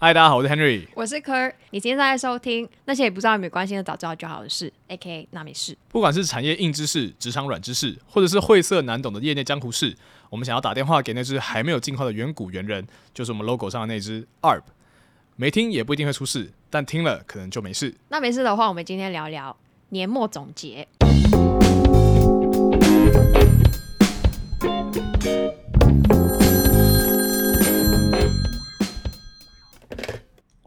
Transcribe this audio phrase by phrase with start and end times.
[0.00, 0.86] 嗨，大家好，我是 Henry。
[0.94, 5.26] 我是科儿，你今天在收听那些也不知道也没关系的早知道就好的事，A.K.A.
[5.32, 5.76] 那没事。
[5.88, 9.92] 不管是产业硬知识、职场软知识，或者是晦涩难懂的业内江湖事，
[10.30, 14.62] 我们想要打电话给那只还没有进化的远古猿人，就是我们 logo 上的那只 ARB。
[15.34, 17.92] 没听也不一定会出事，但听了可能就没事。
[18.10, 19.56] 那没事的话，我们今天聊聊
[19.88, 20.86] 年末总结。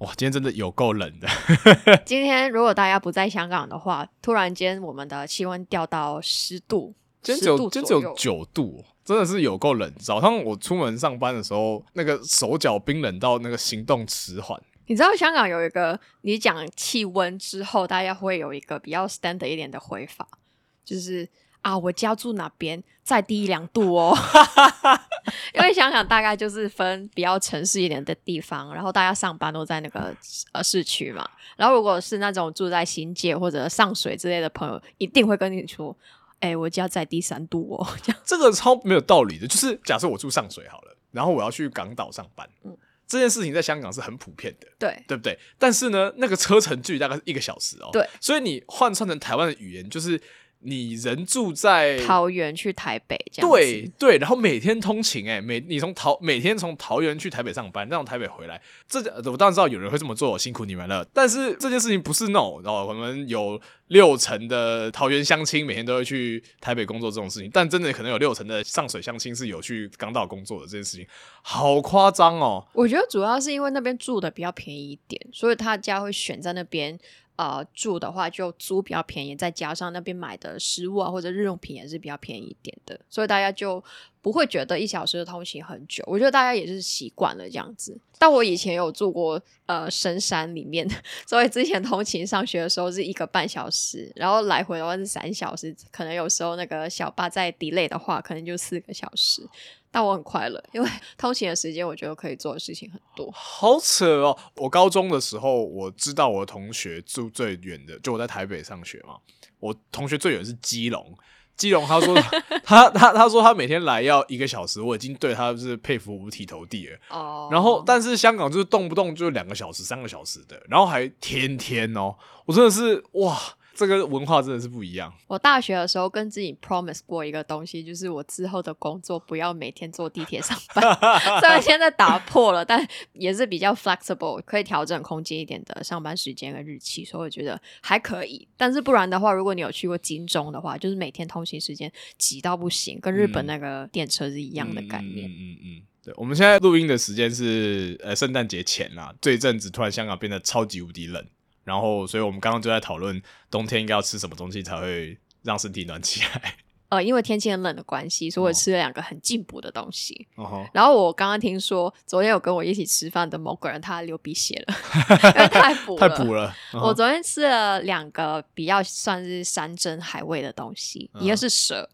[0.02, 1.28] 哇，今天真的有够冷的。
[2.04, 9.94] 今天如果大家不在香港的话，突然间我们的气温掉到十度，今天只有10度今天只有左右九度，真的是有够冷。
[10.00, 14.60] 早上我出门上班的时候，那个手脚冰冷到那个行动迟缓。
[14.88, 20.28] 你知道香港有一个，你讲气温之后，大家会有一个比较 standard 一点的回法，
[20.84, 21.30] 就是
[21.62, 24.18] 啊，我家住哪边，再低两度哦。
[25.54, 30.16] 因为想想大概就是分比较城市一点的地方，然后大家上班都在那个
[30.52, 31.28] 呃市区嘛。
[31.56, 35.96] 然后如果是那种住在新界或者上水之类的朋友，一定会跟你说
[36.40, 37.88] ：“哎、我家在低三度哦。
[38.02, 42.76] ”这样这个超没有道理的，就是假设我住上水好了，然后我要去港岛上班，嗯
[43.08, 45.38] 这件事情在香港是很普遍的，对对不对？
[45.60, 50.20] 但是呢，那个车程距离大概是一个小时哦，对，所以你换算成台湾的语言，就是
[50.64, 53.58] 你人住在桃园去台北这样子。
[53.58, 61.06] 对对，然后每天通勤、哎，每你从桃每天从桃园去台北上班，再从台北回来，这呃我当然知道有人会这么做，辛苦你们了。
[61.14, 71.08] 但是这件事情不是 no，然后我们有六成的桃园乡亲每天都会去台北工作这种事情，但真的可能有六成的上水乡亲是有去港岛工作的这件事情，
[71.42, 72.66] 好夸张哦。
[72.74, 77.00] 我觉得主要是因为那边住的比较便宜一点，所以他家会选在那边。
[77.42, 83.84] 呃，住的话就租比较便宜，再加上那边买的食物啊或者日用品也是比较便宜一点的，所以大家就
[84.22, 86.04] 不会觉得一小时的通勤很久。
[86.08, 88.00] 我觉得大家也是习惯了这样子。
[88.20, 90.88] 但我以前有住过呃深山里面，
[91.26, 99.42] 所以之前通勤上学的时候是一个半小时，然后来回的话是三小时，可能有时候那个小巴在 delay 的话，可能就四个小时。
[99.94, 103.30] 但我很快乐，因为 通勤的时间我觉得可以做的事情很多。
[103.32, 104.38] 好扯哦！
[104.56, 109.18] 我高中的时候，我知道我同学住最远的，就我在台北上学嘛。
[109.60, 111.14] 我同学最远是基隆，
[111.58, 112.16] 基隆他说
[112.64, 116.98] 他他他说他每天来要一个小时，我已经对他是佩服五体投地了。
[117.10, 123.38] 哦然后，但是香港就是动不动就两个小时、三个小时的，然后还天天哦，我真的是哇，
[123.82, 125.12] 这个文化真的是不一样。
[125.28, 130.84] 我大学的时候跟自己 promise 过一个东西，就是我之后的工作不要每天坐地铁上班。
[131.42, 138.48] 虽然现在打破了，但也是比较 flexible，可以调整空间一点的上班时间跟日期，所以我觉得还可以。
[138.56, 145.28] 但是不然的话，如果你有去过金钟的话，就是每天通勤时间挤到不行，跟日本那个电车是一样的概念。
[145.28, 145.82] 嗯嗯嗯。
[146.04, 151.24] 对，我们现在录音的时间是呃圣诞节前啦，这一阵子突然香港变得超级无敌冷，
[151.64, 156.56] 然后所以我们刚刚就在讨论冬天应该要吃什么东西才会让身体暖起来。
[156.90, 160.28] 呃，因为天气很冷的关系，所以我哦吃了两个很进补的东西。
[160.36, 164.76] 哦，然后我刚刚听说，昨天有跟我一起吃饭的某个人，他流鼻血了，
[165.36, 166.10] 因为太补了。
[166.10, 166.54] 太补了。
[166.74, 171.90] 我昨天吃了两个比较算是山珍海味的东西，嗯一个是蛇，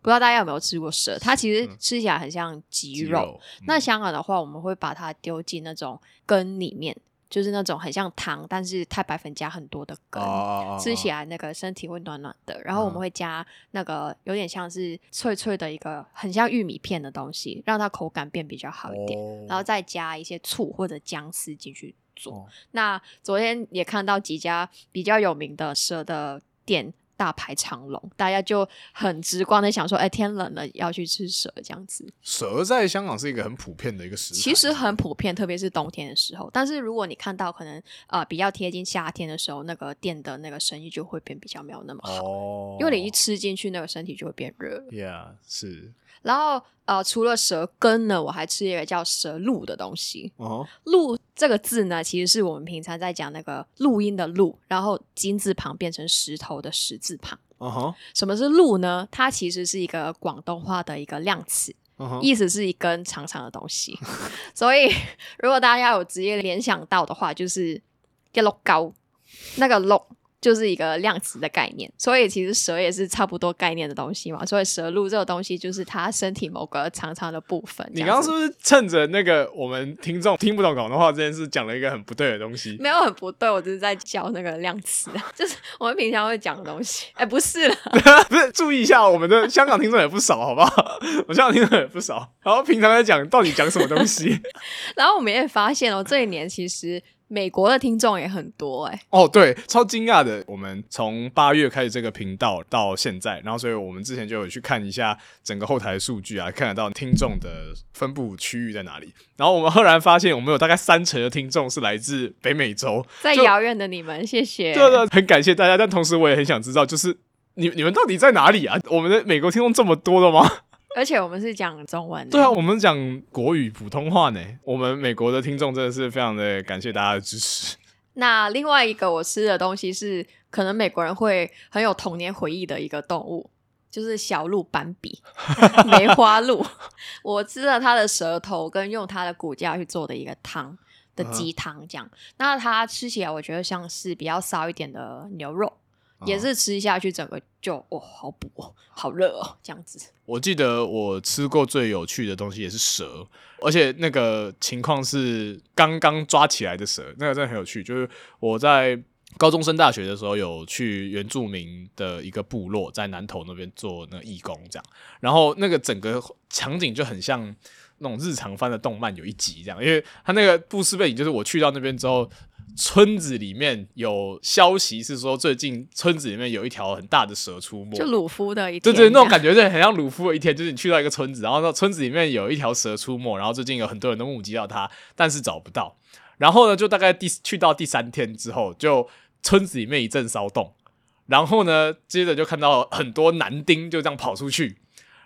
[0.00, 1.16] 不知道大家有没有吃过蛇？
[1.20, 3.40] 它其实吃起来很像鸡肉。
[3.68, 6.96] 那香港的话，我们会把它丢进那种羹里面，
[7.32, 10.22] 就是那种很像糖，但是太白粉加很多的羹。
[10.22, 22.34] 哦吃起来那个身体会暖暖的，然后我们嗯会加那个有点像是脆脆的一个很像玉米片的东西，让它口感变比较好一点，哦然后再加一些醋或者姜丝进去做。
[22.34, 32.04] 哦那昨天也看到几家比较有名的蛇的店大排长龙，大家就很直观的想说，哎，天冷了要去吃蛇这样子。
[32.20, 36.50] 蛇在香港是一个很普遍的一个食材，其实很普遍，特别是冬天的时候。
[36.52, 44.82] 但是如果你看到可能呃比较贴近夏天的时候，那个店的那个生意就会变比较没有那么好，哦，因为你一吃进去，那个身体就会变热。
[44.90, 50.32] ，Yeah，是然后呃，除了蛇羹呢，我还吃一个叫蛇露的东西。
[50.36, 57.38] 哦，录这个字呢，其实是我们平常在讲那个录音的录，然后金字旁变成石头的石字旁。
[58.12, 59.06] 什么是录呢？
[59.12, 61.72] 它其实是一个广东话的一个量词，
[62.20, 63.96] 意思是一根长长的东西。
[64.52, 64.92] 所以
[65.38, 67.80] 如果大家有直接联想到的话，就是
[68.32, 68.92] 一碌高，
[69.58, 70.02] 那个碌
[70.42, 74.44] 就是一个量词的概念，所以其实蛇也是差不多概念的东西嘛。
[74.44, 77.88] 所以蛇鹿这个东西就是它身体某个长长的部分。
[77.94, 82.76] 你刚刚是不是趁着那个我们听众听不懂广东话这件事，讲了一个很不对的东西？
[82.80, 87.06] 没有很不对，我只是在教那个量词， 就是我们平常会讲的东西。
[87.14, 87.76] 哎，不是了，
[88.28, 90.98] 不是，注意一下，我们的香港听众也不少，好不好？
[91.28, 94.40] 我香港听众也不少，然后平常在讲到底讲什么东西。
[94.96, 97.00] 然后我们也发现哦，这一年其实。
[97.32, 100.44] 美国的听众也很多哎，哦对，超惊讶的。
[100.46, 109.14] 我们从八月开始这个频道到现在，然后所以我们之前就有去看一下整个后台数据啊，看得到听众的分布区域在哪里。
[109.38, 114.74] 然后我们赫然发现，我们有大概三成的听众是来自北美洲，在遥远的你们，谢谢。
[114.74, 115.78] 对对，很感谢大家。
[115.78, 117.16] 但同时我也很想知道，就是
[117.54, 118.78] 你你们到底在哪里啊？
[118.90, 120.46] 我们的美国听众这么多的吗？
[120.96, 124.40] 而且我们是讲中文，对啊，我们讲国语普通话呢。
[124.62, 127.76] 我们美国的听众真的是非常的感谢大家的支持。
[128.14, 133.48] 那另外一个我吃的东西是，可能美国人会很有童年回忆的一个动物，
[133.90, 135.22] 就是小鹿斑比，
[135.90, 136.64] 梅花鹿。
[137.24, 140.76] 我吃了它的舌头，跟用它的骨架去做的一个汤
[141.16, 142.10] 的鸡汤，这样。
[142.36, 145.72] 那它吃起来，我觉得像是比较骚一点的牛肉。
[146.26, 149.98] 也是吃下去，整个就哦，好补哦，好热哦，这样子。
[150.24, 153.26] 我记得我吃过最有趣的东西也是蛇，
[153.60, 157.82] 而且那个情况是刚刚抓起来的蛇，那个真的很有趣。
[157.82, 158.08] 就是
[158.40, 159.00] 我在
[159.36, 164.84] 高中升大学的时候，有去原住民的一个部落，在南投那边做那个义工，这样。
[165.20, 167.54] 然后那个整个场景就很像
[167.98, 172.30] 那种日常番的动漫有一集这样，因为他那个故事背景就是我去到那边之后。
[172.76, 185.96] 村子里面有消息是说，最近村子里面有一条很大的蛇出没，就鲁夫的一天对对，那种感觉就，很像鲁夫的一天，就是你去到一个村子，然后那村子里面有一条蛇出没，然后最近有很多人都目击到它，但是找不到。
[186.38, 189.08] 然后呢，就大概第去到第三天之后，就
[189.42, 190.74] 村子里面一阵骚动，
[191.26, 194.78] 然后呢，接着就看到很多男丁就这样跑出去，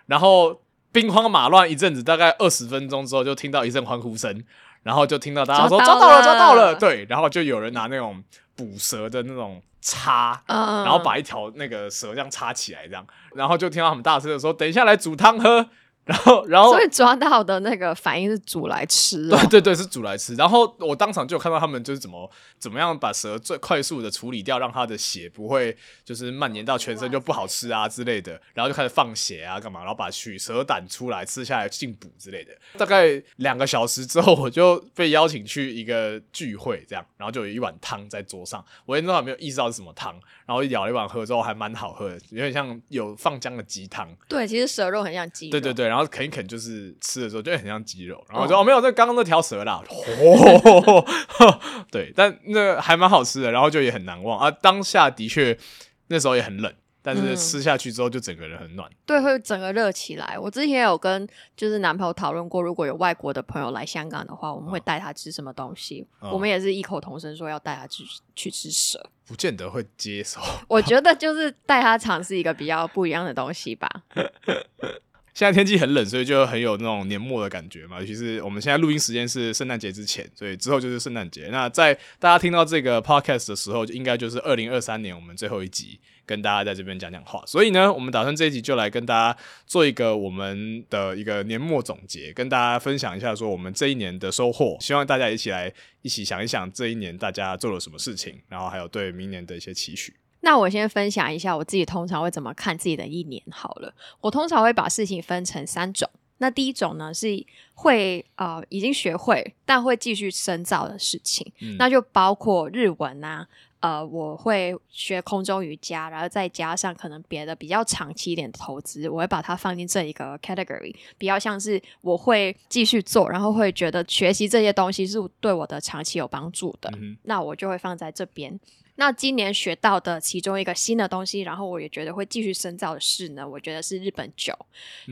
[0.07, 0.61] 然后
[0.91, 4.43] 兵荒马乱一阵子，大概二十分钟之后，就听到一阵欢呼声。
[4.87, 8.23] 然后就听到大家说抓到了，抓到了，对，然后就有人拿那种
[8.55, 13.05] 捕蛇的那种叉，然后把一条那个蛇这样插起来，这样，
[13.35, 15.67] 然后就听到他们大声的说：“等一下来煮汤喝。”
[16.07, 19.27] 然后，然后，所以抓到的那个反应是煮来吃。
[19.29, 20.33] 对对对，是煮来吃。
[20.35, 25.75] 然后我当场就看到他们就是怎么怎么样把蛇最快速的处理掉，让它的血不会
[26.05, 28.41] 就是蔓延到全身就不好吃啊之类的。
[28.53, 29.81] 然后就开始放血啊，干嘛？
[29.81, 32.51] 然后把取蛇胆出来吃下来进补之类的。
[32.77, 38.63] 大概两个小时之后，我就被邀请去一个聚会，这样，然后就有一碗汤在桌上。
[38.85, 40.13] 我那时候没有意识到是什么汤，
[40.45, 44.07] 然后舀了一碗喝之后还蛮好喝的，有点像有放姜的鸡汤。
[44.29, 45.49] 对，其实蛇肉很像鸡。
[45.49, 45.96] 对对对，然后。
[45.97, 48.23] 然后啃一啃，就是吃的时候就很像鸡肉。
[48.29, 51.05] 然后我说：“哦，没有，这刚刚那条蛇啦。”哦，
[51.89, 53.51] 对，但那还蛮好吃的。
[53.51, 54.51] 然后就也很难忘啊。
[54.51, 55.57] 当下的确
[56.09, 56.71] 那时候也很冷。
[56.99, 60.37] 但是吃下去之后，就整个人很暖，对，会整个热起来。
[60.37, 66.05] 我之前有跟就是男朋友讨论过，如果有外国的朋友来香港的话，我们会带他吃什么东西。
[66.19, 68.03] 我们也是异口同声说要带他去
[68.35, 70.41] 去吃蛇，不见得会接受。
[70.67, 73.89] 我觉得就是带他尝试一个比较不一样的东西吧。
[75.37, 77.99] 现在天气很冷，所以就很有那种年末的感觉嘛。
[77.99, 81.49] 尤其是我们现在录音时间是圣诞节之前，所以之后就是圣诞节。
[81.51, 87.43] 那在大家听到这个 podcast 的时候，就应该就是二零二三年我们最后一集跟大家在这边讲讲话。
[87.45, 94.75] 所以呢，我们打算这一集就来跟大家做一个我们的一个年末总结，跟大家分享一下说我们这一年的收获。
[94.79, 100.15] 希望大家一起来一起想一想这一年大家做了什么事情，然后还有对明年的一些期许。
[100.47, 103.93] 那我先分享一下我自己通常会怎么看自己的一年好了。
[104.21, 106.09] 我通常会把事情分成三种。
[106.37, 113.45] 那第一种呢是会呃已经学会但会继续深造的事情，那就包括日文啊，
[113.81, 126.89] 呃我会学空中瑜伽，然后再加上可能别的比较长期一点的投资，我会把它放进这一个 category，比较像是我会继续做，然后会觉得学习这些东西是对我的长期有帮助的，
[127.23, 128.57] 那我就会放在这边。
[128.97, 134.53] 那今年学到的其中一个新的东西，然后我也觉得会继续深造的事呢，我觉得是日本酒。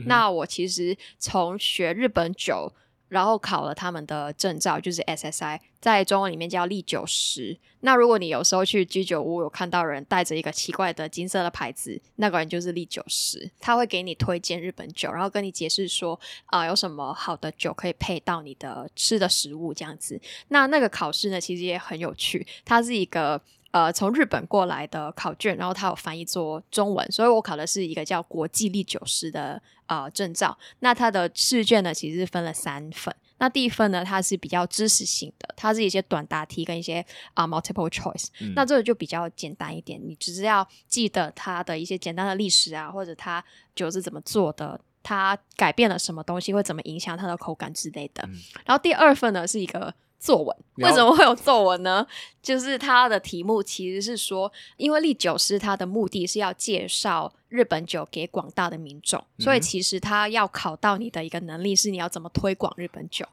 [0.06, 2.72] 那我其实从学日本酒，
[3.08, 7.56] 然后考了他们的证照，就是 SSI，在中文里面叫利酒师。
[7.80, 20.20] 那如果你有时候去居酒屋有看到人带着一个奇怪的金色的牌子，那个人就是利酒师，他会给你推荐日本酒，然后跟你解释说啊有什么好的酒可以配到你的吃的食物这样子。
[20.48, 23.40] 那那个考试呢，其实也很有趣，它是一个。
[23.72, 30.56] 呃，从日本过来的考卷，然后它有翻译做中文，所以我考的是一个叫国际历酒师的呃证照。
[30.80, 33.14] 那它的试卷呢，其实是分了三份。
[33.38, 37.04] 那第一份呢，它是比较知识性的，它是一些短答题跟一些
[37.34, 38.28] 啊、multiple choice。
[38.40, 43.44] 嗯那这个就比较简单一点，你只是要记得它的一些简单的历史啊，或者它
[43.74, 48.22] 酒是怎么做的，它改变了什么东西，会怎么影响它的口感之类的。
[48.26, 52.06] 嗯然后第二份呢是一个作文，为什么会有作文呢？
[52.42, 63.24] 就是它的题目其实是说，因为历酒师他的目的是要介绍日本酒给广大的民众，所以嗯其实他要考到你的一个能力是你要怎么推广日本酒，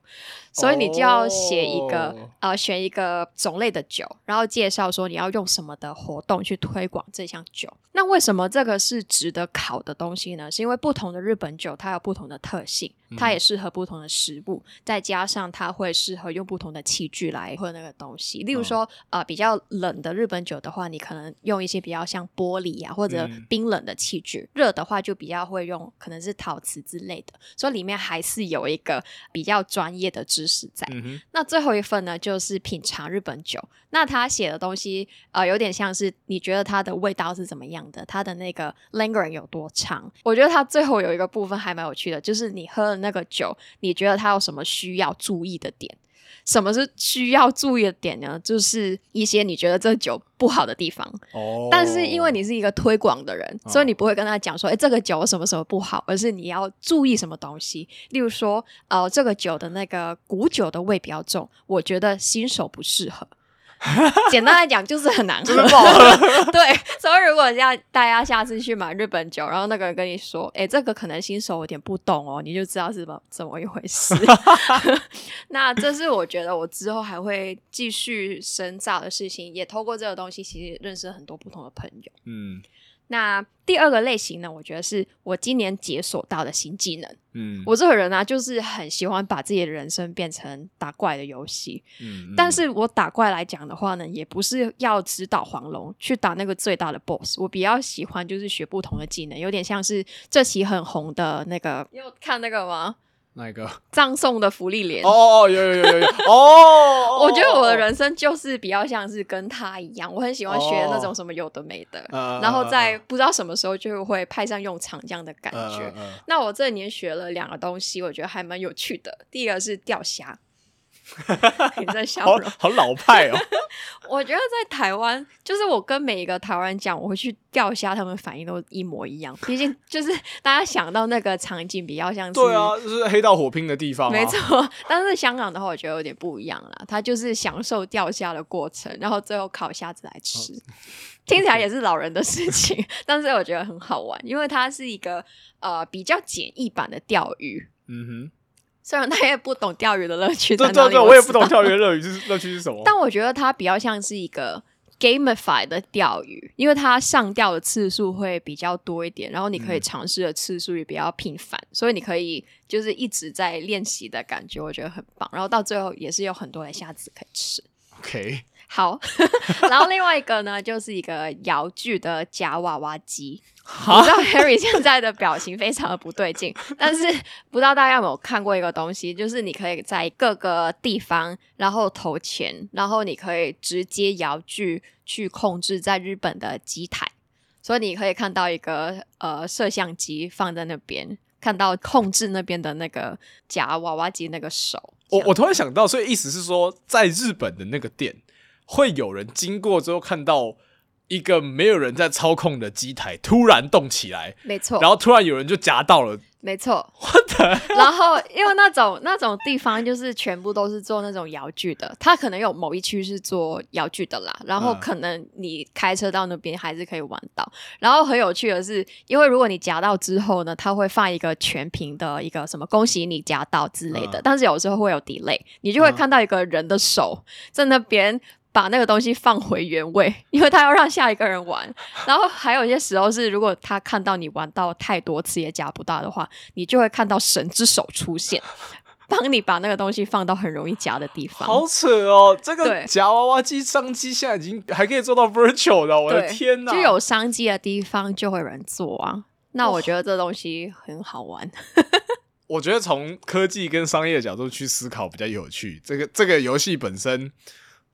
[0.52, 7.72] 所以你就要写一个、哦呃选一个种类的酒，然后介绍说你要用什么的活动去推广这项酒。
[7.96, 10.50] 那为什么这个是值得考的东西呢？
[10.50, 18.40] 是因为不同的日本酒它有不同的特性，它也适合不同的食物，再加上它会适合用不同的器具来喝那个东西。
[18.40, 27.34] 例如说，呃，比较冷的日本酒的话，你可能用一些比较像玻璃啊或者嗯冰冷的器具；热的话就比较会用可能是陶瓷之类的。
[27.56, 30.86] 所以里面还是有一个比较专业的知识在。
[30.92, 33.64] 嗯，那最后一份呢，就是品尝日本酒。
[33.92, 40.12] 那他写的东西，呃，有点像是你觉得它的味道是怎么样的，它的那个 lingering 有多长。
[40.24, 45.96] 我觉得它最后有一个部分还蛮有趣的，就是你喝了那个酒，你觉得它有什么需要注意的点？
[46.46, 48.40] 什么是需要注意的点呢？
[48.44, 57.88] 就是一些你觉得这酒不好的地方，哦，但是因为你是一个推广的人，哦所以你不会跟他讲说，哎、这个酒什么什么不好，而是你要注意什么东西。
[58.10, 63.28] 例如说，呃，这个酒的那个古酒的味比较重，我觉得新手不适合。
[64.32, 65.54] 简单来讲，就是很难喝。
[66.52, 74.16] 对，所以如果要大家下次去买日本酒，然后那个人跟你说，哎、这个可能新手有点不懂哦，你就知道是怎么怎么一回事。
[75.50, 82.12] 那这是我觉得我之后还会继续深造的事情，也透过这个东西，其实认识了很多不同的朋友。
[82.26, 82.62] 嗯
[83.08, 87.16] 那第二个类型呢，我觉得是我今年解锁到的新技能。
[87.34, 91.84] 嗯，我这个人啊，就是很喜欢把自己的人生变成打怪的游戏。
[92.02, 102.96] 嗯，但是我打怪来讲的话呢，也不是要指导黄龙去打那个最大的 BOSS，我比较喜欢就是学不同的技能，有点像是这期很红的那个，你有看那个吗？
[103.36, 103.70] 哪一个？
[103.92, 105.04] 葬送的福利连。
[105.04, 105.10] 哦
[105.44, 115.94] 哦，有有有有有 哦，我觉得我的人，生就是比较像是跟他一样，我很喜欢学那种什么有的没的，呃然后在不知道什么时候就会派上用场这样的感觉。
[116.28, 119.18] 那我这年学了两个东西，我觉得还蛮有趣的。
[119.32, 120.38] 第一个是钓虾，
[121.78, 122.50] 你在笑好容。
[122.58, 123.38] 好老派哦，
[124.10, 129.38] 我觉得在台湾，就是我跟每一个台湾人讲我会去钓虾，他们反应都一模一样。
[129.46, 130.10] 毕竟就是
[130.42, 136.86] 大家想到那个场景比较像是对啊，就是黑道火拼的地方，没，错， 但是香港的话，我觉得有点不一样啦。
[136.88, 140.54] 他就是享受钓虾的过程，然后最后烤虾子来吃，
[141.26, 145.24] 听起来也是老人的事情，但是我觉得很好玩，因为它是一个
[145.60, 147.68] 呃比较简易版的钓鱼。
[147.88, 148.32] 嗯
[148.84, 154.62] 虽然他也不懂钓鱼的乐趣对对对，我也不懂钓鱼的乐趣是乐趣是什么，但我觉得它比较像是一个
[155.00, 165.30] gamify 的钓鱼，因为它上钓的次数会比较多一点，然后你可以嗯尝试的次数也比较频繁，所以你可以就是一直在练习的感觉，我觉得很棒。
[165.32, 167.64] 然后到最后也是有很多的虾子可以吃。
[168.00, 169.00] OK，好，
[169.70, 173.42] 然后另外一个呢，就是一个摇具的夹娃娃机。
[173.66, 177.04] 我知道 Harry 现在的表情非常的不对劲， 但是
[177.50, 187.10] 不知道大家有没有看过一个东西，就是你可以在各个地方，然后投钱，然后你可以直接摇具去控制在日本的机台，
[187.62, 193.18] 所以你可以看到一个呃摄像机放在那边，看到控制那边的那个
[193.48, 194.94] 夹娃娃机那个手。
[195.10, 198.16] 我我突然想到，所以意思是说，在日本的那个店，
[198.66, 200.56] 会有人经过之后看到
[201.14, 206.92] 一个没有人在操控的机台突然动起来，没错，然后突然有人就夹到了，没错。
[207.70, 214.80] 然后因为那种那种地方就是全部都是做那种摇具的，它可能有某一区是做摇具的啦，然后嗯。
[214.80, 217.50] 可能你开车到那边还是可以玩到。
[217.80, 224.22] 然后很有趣的是，因为如果你夹到之后呢，它会放一个全屏的一个什么恭喜你夹到之类的，嗯。
[224.24, 225.96] 但是有时候会有 delay，你就会嗯。
[225.96, 228.20] 看到一个人的手在那边。
[228.54, 231.70] 把那个东西放回原位， 因为他要让下一个人玩。
[232.08, 238.42] 然后还有一些时候是，如果他看到你玩到太多次也夹不到的话，你就会看到神之手出现，
[239.10, 241.48] 帮你把那个东西放到很容易夹的地方。
[241.48, 242.38] 好扯哦！
[242.42, 246.72] 这个对夹娃娃机商机现在已经还可以做到 virtual 的，我的天哪！
[246.72, 249.26] 就有商机的地方就会有人做啊。
[249.56, 251.50] 那我觉得这东西很好玩。
[252.48, 255.82] 我觉得从科技跟商业角度去思考比较有趣。
[255.84, 257.32] 这个这个游戏本身，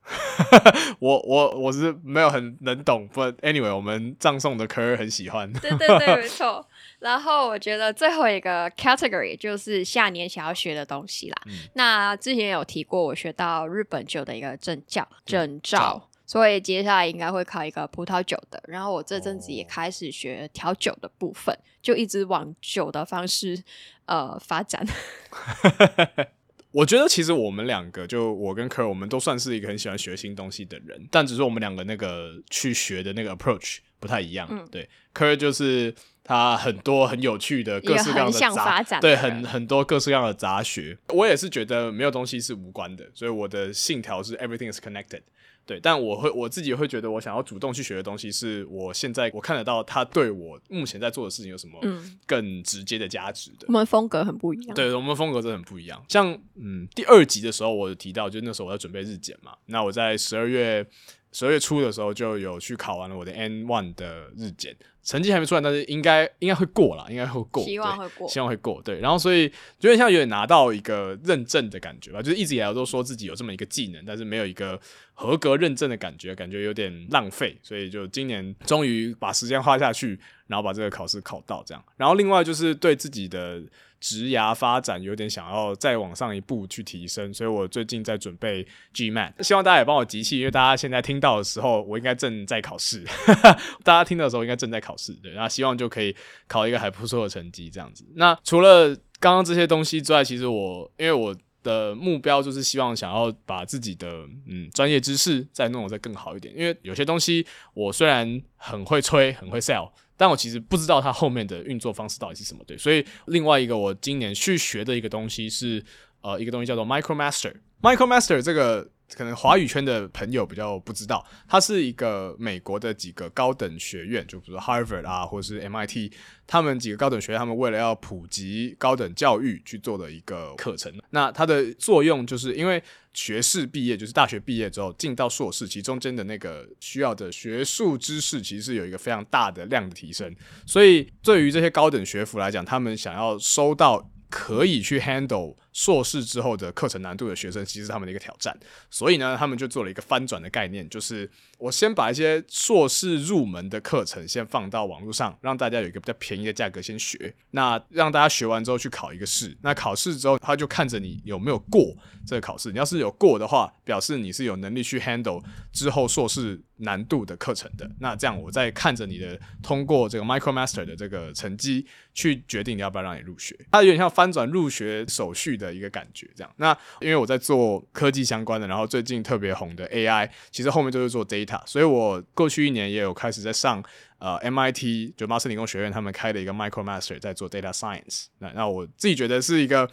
[0.99, 5.51] 我我我是没有很能懂，不，anyway，我们葬送的科很喜欢。
[5.53, 6.65] 对对对，没错。
[6.99, 11.41] 然后我觉得最后一个 category 就是下年想要学的东西啦。
[11.45, 18.61] 嗯那之前有提过，我学到日本酒的一个证教证照照，所以接下来应该会考一个葡萄酒的。
[18.67, 23.63] 然后我这阵子也哦开始学调酒的部分，就一直往酒的方式
[24.05, 24.85] 呃发展。
[26.71, 34.47] 我觉得其实我们两个，就我跟科尔，我们都算是一个很喜欢学新东西的人，但只是我们两个那个去学的那个 approach 不太一样。
[34.51, 40.97] 嗯对，科尔就是他很多很有趣的各式各样的杂对，很很多各式各样的杂学。
[41.07, 45.21] 我也是觉得没有东西是无关的，所以我的信条是 everything is connected。
[45.69, 53.73] 对，但我会我自己会觉得，我想要主动去学的东西，是我现在我看得到它对我目前在做的事情有什么嗯更直接的价值的我。
[53.73, 54.73] 们风格很不一样。
[54.73, 56.03] 对，我们风格真的很不一样。
[56.09, 60.83] 像嗯，第二集的时候，我有提到，就那时候我在准备日检嘛，那我在十二月
[61.31, 68.81] 十二月初的时候就有去考完了我的 N one 的日检，成绩还没出来，但是应该应该会过了，应该会过，希望会过希望会过。
[68.81, 69.43] 对，然后所以
[69.79, 74.79] 有点像有点拿到一个认证的感觉吧，就是一直以来都说自己有这么一个技能，但是没有一个
[75.13, 81.83] 合格认证的感觉，感觉有点浪费，所以就今年终于把时间花下去，然后把这个考试考到这样。
[81.95, 83.61] 然后另外就是对自己的
[83.99, 93.03] 职涯发展有点想要再往上一步去提升，所以我最近在准备 GMAT，希望大家也帮我集气，因为大家现在听到的时候，我应该正在考试，
[93.83, 96.15] 大家听到的时候应该正在考试，对，然后希望就可以
[96.47, 98.05] 考一个还不错的成绩这样子。
[98.15, 104.07] 那除了刚刚这些东西之外，其实我因为我的目标就是希望想要把自己的
[104.47, 112.61] 嗯专业知识再弄得再更好一点，因为有些东西我虽然很会吹，很会 sell，但我其实不知道它后面的运作方式到底是什么。
[112.67, 115.81] 对，所以另外一个我今年去学的一个东西是
[116.19, 117.53] 呃一个东西叫做 MicroMaster。
[117.81, 118.85] MicroMaster 这个
[119.15, 126.11] 可能华语圈的朋友比较不知道，它是一个美国的几个高等学院，就比如说 Harvard 啊，或者是 MIT，
[126.45, 130.93] 他们几个高等学院，他们为了要普及高等教育去做的一个课程。
[131.09, 132.81] 那它的作用就是因为
[133.13, 140.33] 学士毕业，就是大学毕业之后进到硕士，其中间的那个需要的学术知识，其实是有一个非常大的量的提升。
[140.65, 148.57] 所以对于这些高等学府来讲，他们想要收到可以去 handle 硕士之后的课程难度的学生，其实是他们的一个挑战。
[148.89, 157.33] 所以呢，他们就做了一个翻转的概念，就是我先把一些硕士入门的课程先放到网络上，让大家有一个比较便宜的价格先学。
[157.51, 161.95] 那让大家学完之后去考一个试，那考试之后他就看着你有没有过
[162.25, 162.71] 这个考试。
[162.71, 167.89] 你要是有过的话，表示你是有能力去 handle 之后硕士难度的课程的。
[167.99, 173.57] 那这样我再看着你的通过这个 MicroMaster 的这个成绩，去决定你要不要让你入学。
[173.71, 176.51] 它有点像翻转入学手续的一个感觉，这样。
[176.57, 183.83] 那因为我在做科技相关的，然后最近特别红的 AI，其实后面就是做 data，所以我过去一年也有开始在上
[184.17, 188.27] 呃 MIT 就麻省理工学院他们开的一个 MicroMaster 在做 data science。
[188.39, 189.87] 那那我自己觉得是一个。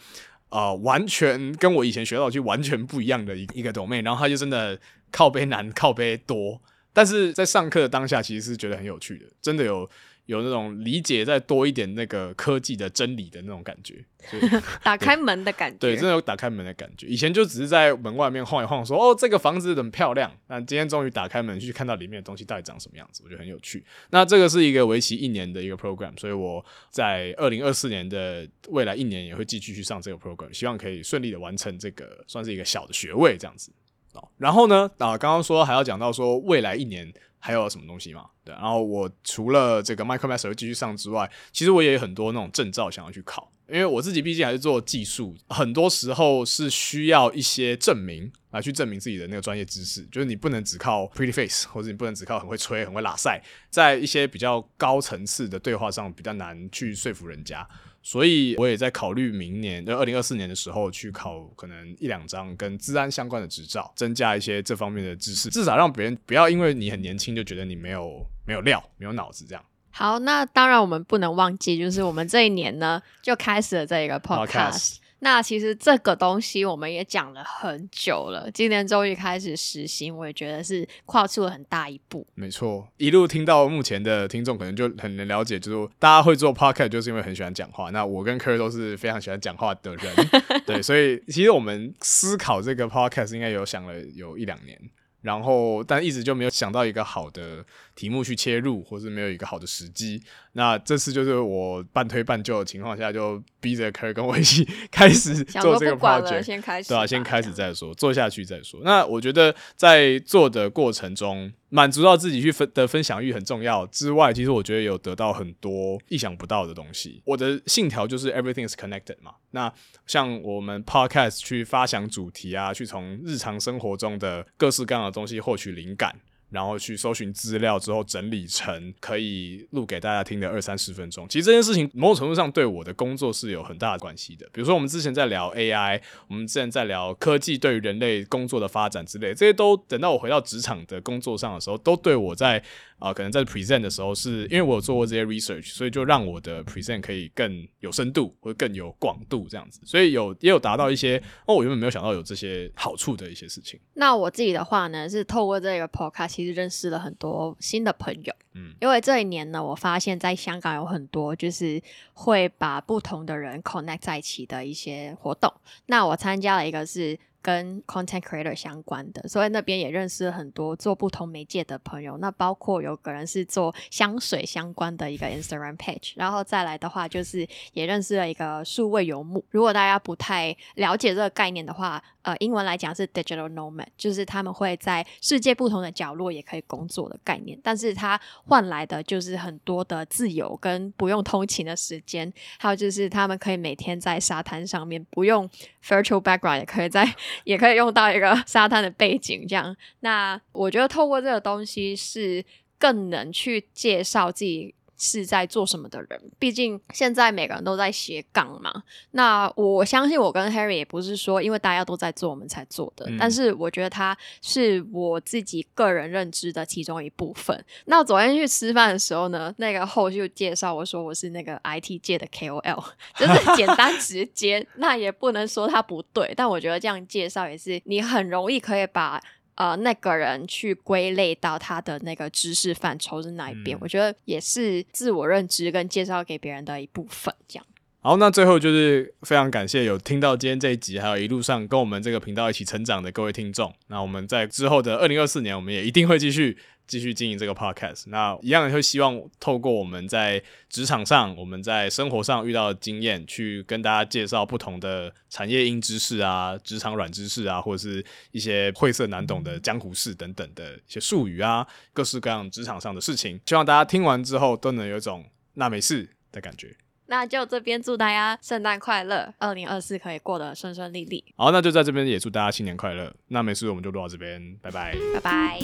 [0.49, 4.79] 呃，完全跟我以前学到的就完全不一样的一一个 domain，然后他就真的
[5.11, 6.61] 靠背难，靠背多，
[6.93, 9.89] 但是在上课的当下，其实是觉得很有趣的，真的有
[10.27, 14.05] 有那种理解再多一点那个科技的真理的那种感觉，
[14.83, 15.77] 打开门的感 觉。
[15.79, 17.07] 对，真的有打开门的感觉。
[17.07, 20.29] 以前就只是在门外面晃一晃说哦，这个房子很漂亮。
[20.47, 23.83] 那今天终于打开门去看到里面的东西到底长什么样子，我觉得很有趣。
[24.09, 33.71] 那这个是一个为期一年的一个 program，所以我在二零二四年的未来一年也会继续去上这个 program，希望可以顺利的完成这个算是一个小的学位这样子。
[34.13, 38.25] 哦，然后呢，啊，刚刚说还要讲到说未来一年还有什么东西嘛？
[38.43, 57.67] 对，然后我除了这个 MicroMaster 继续上之外，其实我也有很多那种证照想要去考，因为我自己毕竟还是做技术，很多时候是需要一些证明来去证明自己的那个专业知识，就是你不能只靠 pretty face，或者你不能只靠很会吹、很会拉塞，在一些比较高层次的对话上比较难去说服人家。
[58.09, 69.61] 所以我也在考虑明年，就二零二四年的时候去考可能一两张跟治安相关的执照，增加一些这方面的知识，至少让别人不要因为你很年轻就觉得你没有没有料、没有脑子这样。
[69.91, 74.99] 好，那当然我们不能忘记，就是我们这一年呢就开始了这一个 podcast。
[75.19, 82.25] 那其实这个东西我们也讲了很久了，今年终于开始实行，我也觉得是跨出了很大一步。
[82.35, 87.89] 没错，一路听到目前的听众可能就很能了解，就是大家会做 podcast 就是因为很喜欢讲话。
[87.89, 90.15] 那我跟 Kerr 都是非常喜欢讲话的人，
[90.67, 94.79] 对，所以其实我们思考这个 podcast 应该有想了有一两年，
[95.21, 97.65] 然后但一直就没有想到一个好的
[97.97, 100.21] 题目去切入，或是没有一个好的时机。
[100.53, 106.43] 那这次就是我半推半就的情况下，就逼着 Kerr 跟我一起开始做这个，project。
[106.43, 108.79] 先开始吧，对啊，先开始再说，做下去再说。
[108.83, 117.21] 那我觉得在做的过程中，满足到自己去分的分享欲很重要之外，其实我觉得有得到很多意想不到的东西。
[117.25, 119.33] 我的信条就是 everything is connected 嘛。
[119.51, 119.71] 那
[120.05, 126.15] 像我们 podcast 去发想主题啊，去从日常生活中的各式各样的东西获取灵感。
[126.49, 131.27] 然后去搜寻资料之后整理成可以录给大家听的二三十分钟。
[131.27, 134.47] 其实这件事情某种程度上对我的工作是有很大的关系的。
[134.53, 142.63] 比如说我们之前在聊 AI，我们之前在聊科技对于人类工作的发展之类，这些都等到我回到职场的工作上的时候，都对我在
[142.99, 153.79] 啊、可能在 present 的时候是，因为我有做过这些 research，所以就让我的 present 可以更有深度或者更有广度这样子，所以有也有达到一些哦，我原本没有想到有这些好处的一些事情。
[153.93, 158.33] 那我自己的话呢，是透过这个 podcast，其实认识了很多新的朋友。
[158.55, 161.79] 嗯，因为这一年呢，我发现在香港有很多就是
[162.13, 165.53] 会把不同的人 connect 在一起的一些活动。
[165.85, 172.17] 那我参加了一个是跟 content creator 相关的，所以那边也认识了很多做不同媒介的朋友。
[172.17, 179.41] 那包括有个人是做香水相关的一个 Instagram page，然后再来的话就是也认识了一个数位游牧。
[179.49, 195.49] 如果大家不太了解这个概念的话，呃，英文来讲是 digital nomad，就是他们会在世界不同的角落也可以工作的概念，但是它换来的就是很多的自由跟不用通勤的时间，还有就是他们可以每天在沙滩上面不用
[195.81, 197.07] virtual background，也可以在
[197.45, 199.73] 也可以用到一个沙滩的背景这样。
[200.01, 202.43] 那我觉得透过这个东西是
[202.77, 204.75] 更能去介绍自己。
[204.97, 206.19] 是在做什么的人？
[206.39, 208.83] 毕竟现在每个人都在斜杠嘛。
[209.11, 217.63] 那我相信我跟 Harry 也不是说因为大家都在做我们才做的，嗯但是我觉得他是我自己个人认知的其中一部分。
[217.85, 222.83] 那昨天去吃饭的时候呢，那个后续介绍我说我是那个 IT 界的 KOL，
[223.15, 229.21] 就是简单直接， 那也不能说他不对，但我觉得这样介绍也是你很容易可以把。
[229.57, 237.33] 呃，那个人去归类到他的那个知识范畴是哪一边，嗯我觉得也是自我认知跟介绍给别人的一部分。
[237.47, 237.65] 这样，
[238.07, 243.75] 好，那最后就是非常感谢有听到今天这一集，还有一路上跟我们这个频道一起成长的各位听众。
[243.87, 248.05] 那我们在之后的二零二四年，我们也一定会继续继续经营这个 podcast。
[248.07, 263.37] 那一样也会希望透过我们在职场上、我们在生活上遇到的经验，去跟大家介绍不同的产业硬知识啊、职场软知识啊，或者是一些晦涩难懂的江湖事等等的一些术语啊，各式各样职场上的事情。
[263.45, 266.73] 希望大家听完之后都能有一种那没事的感觉。
[267.07, 273.13] 那就这边祝大家圣诞快乐，二零二四可以过得顺顺利利，好，那就在这边也祝大家新年快乐。
[273.29, 274.95] 那没事，我们就录到这边，拜拜。
[275.13, 275.59] 拜拜。